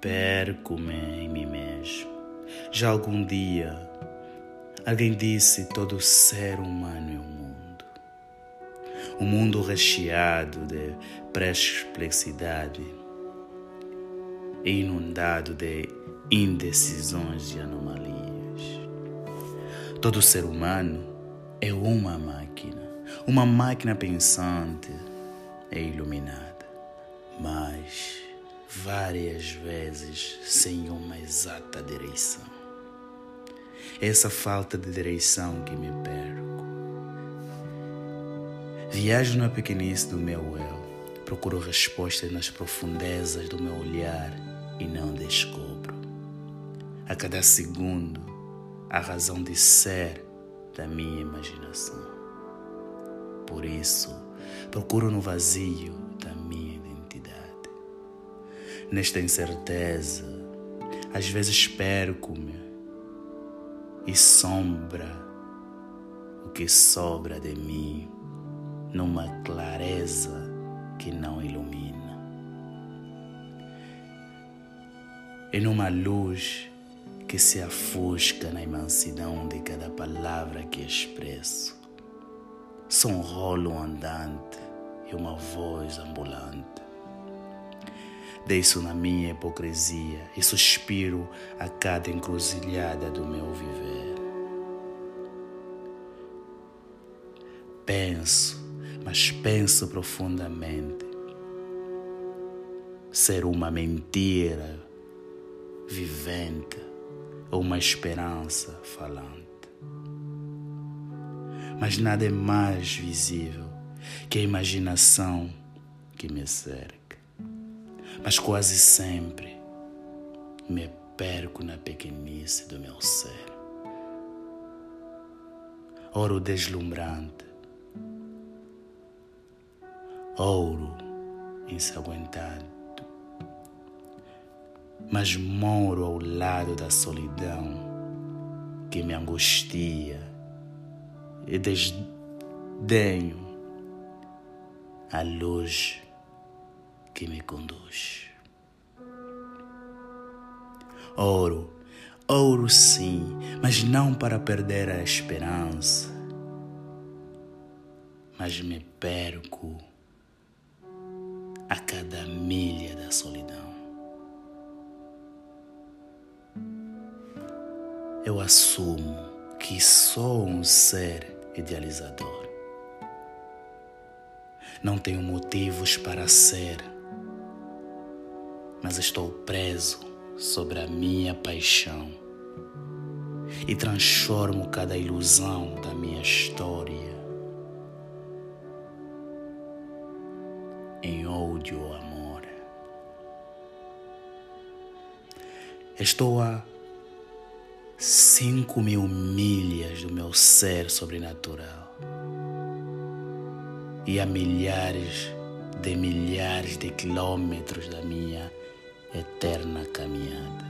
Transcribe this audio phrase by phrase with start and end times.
[0.00, 2.10] perco-me em mim mesmo.
[2.70, 3.76] Já algum dia
[4.84, 7.84] alguém disse todo ser humano é o mundo.
[9.20, 10.94] Um mundo recheado de
[11.32, 12.84] perplexidade
[14.64, 15.88] e inundado de
[16.30, 18.80] indecisões e anomalias.
[20.00, 21.04] Todo ser humano
[21.60, 22.82] é uma máquina,
[23.26, 24.92] uma máquina pensante
[25.70, 26.66] e iluminada,
[27.40, 28.25] mas
[28.82, 32.44] várias vezes sem uma exata direção.
[34.00, 36.46] Essa falta de direção que me perco.
[38.90, 44.32] Viajo na pequenice do meu eu, procuro respostas nas profundezas do meu olhar
[44.78, 45.94] e não descubro.
[47.08, 48.20] A cada segundo,
[48.90, 50.24] a razão de ser
[50.76, 52.06] da minha imaginação.
[53.46, 54.14] Por isso,
[54.70, 56.65] procuro no vazio da minha.
[58.90, 60.24] Nesta incerteza,
[61.12, 62.54] às vezes perco-me
[64.06, 65.10] e sombra
[66.44, 68.08] o que sobra de mim
[68.92, 70.48] numa clareza
[71.00, 72.16] que não ilumina.
[75.52, 76.70] E numa luz
[77.26, 81.76] que se afusca na imensidão de cada palavra que expresso.
[82.88, 84.60] Sou um rolo andante
[85.10, 86.85] e uma voz ambulante.
[88.46, 94.14] Deixo na minha hipocrisia e suspiro a cada encruzilhada do meu viver.
[97.84, 98.64] Penso,
[99.04, 101.04] mas penso profundamente.
[103.10, 104.78] Ser uma mentira
[105.88, 106.78] vivente
[107.50, 109.46] ou uma esperança falante.
[111.80, 113.66] Mas nada é mais visível
[114.30, 115.52] que a imaginação
[116.16, 116.95] que me cerca.
[118.22, 119.56] Mas quase sempre
[120.68, 123.46] me perco na pequenice do meu ser.
[126.12, 127.44] Ouro deslumbrante,
[130.36, 130.94] ouro
[131.68, 132.76] ensanguentado
[135.10, 137.80] mas moro ao lado da solidão
[138.90, 140.20] que me angustia
[141.46, 143.38] e desdenho
[145.12, 146.02] a luz
[147.16, 148.26] que me conduz.
[151.16, 151.72] Ouro,
[152.28, 153.26] ouro sim,
[153.62, 156.14] mas não para perder a esperança,
[158.38, 159.76] mas me perco
[161.68, 163.66] a cada milha da solidão.
[168.26, 169.16] eu assumo
[169.56, 172.48] que sou um ser idealizador.
[174.82, 176.95] Não tenho motivos para ser,
[178.82, 180.00] mas estou preso
[180.36, 182.10] sobre a minha paixão
[183.66, 187.16] e transformo cada ilusão da minha história
[191.02, 192.42] em ódio ou amor.
[195.98, 196.62] Estou a
[197.96, 201.96] cinco mil milhas do meu ser sobrenatural
[204.06, 205.30] e a milhares
[205.80, 208.52] de milhares de quilômetros da minha
[209.14, 210.66] eterna caminhada.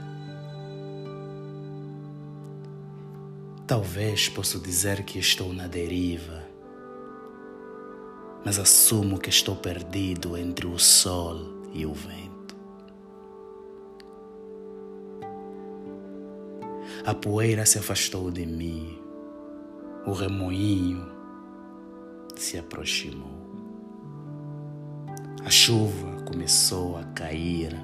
[3.65, 6.43] Talvez possa dizer que estou na deriva,
[8.45, 11.39] mas assumo que estou perdido entre o sol
[11.73, 12.55] e o vento.
[17.05, 18.97] A poeira se afastou de mim,
[20.05, 21.05] o remoinho
[22.37, 23.37] se aproximou.
[25.43, 27.75] A chuva começou a cair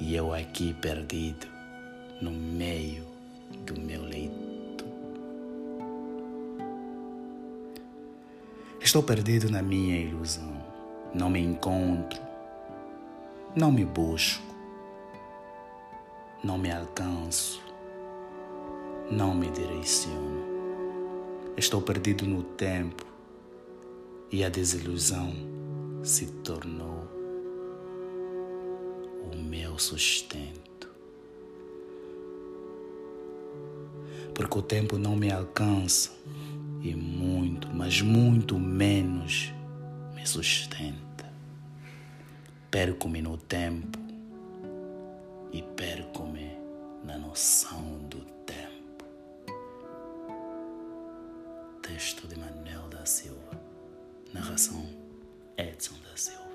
[0.00, 1.46] e eu aqui perdido
[2.20, 3.04] no meio
[3.66, 4.84] do meu leito.
[8.80, 10.52] Estou perdido na minha ilusão,
[11.14, 12.20] não me encontro,
[13.54, 14.50] não me busco
[16.42, 17.60] não me alcanço,
[19.10, 20.40] não me direciono.
[21.54, 23.04] Estou perdido no tempo
[24.32, 25.34] e a desilusão
[26.02, 27.19] se tornou
[29.32, 30.88] o meu sustento.
[34.34, 36.10] Porque o tempo não me alcança
[36.82, 39.52] e muito, mas muito menos
[40.14, 41.30] me sustenta.
[42.70, 43.98] Perco-me no tempo
[45.52, 46.56] e perco-me
[47.04, 49.04] na noção do tempo.
[51.82, 53.60] Texto de Manuel da Silva.
[54.32, 54.86] Narração
[55.56, 56.49] Edson da Silva.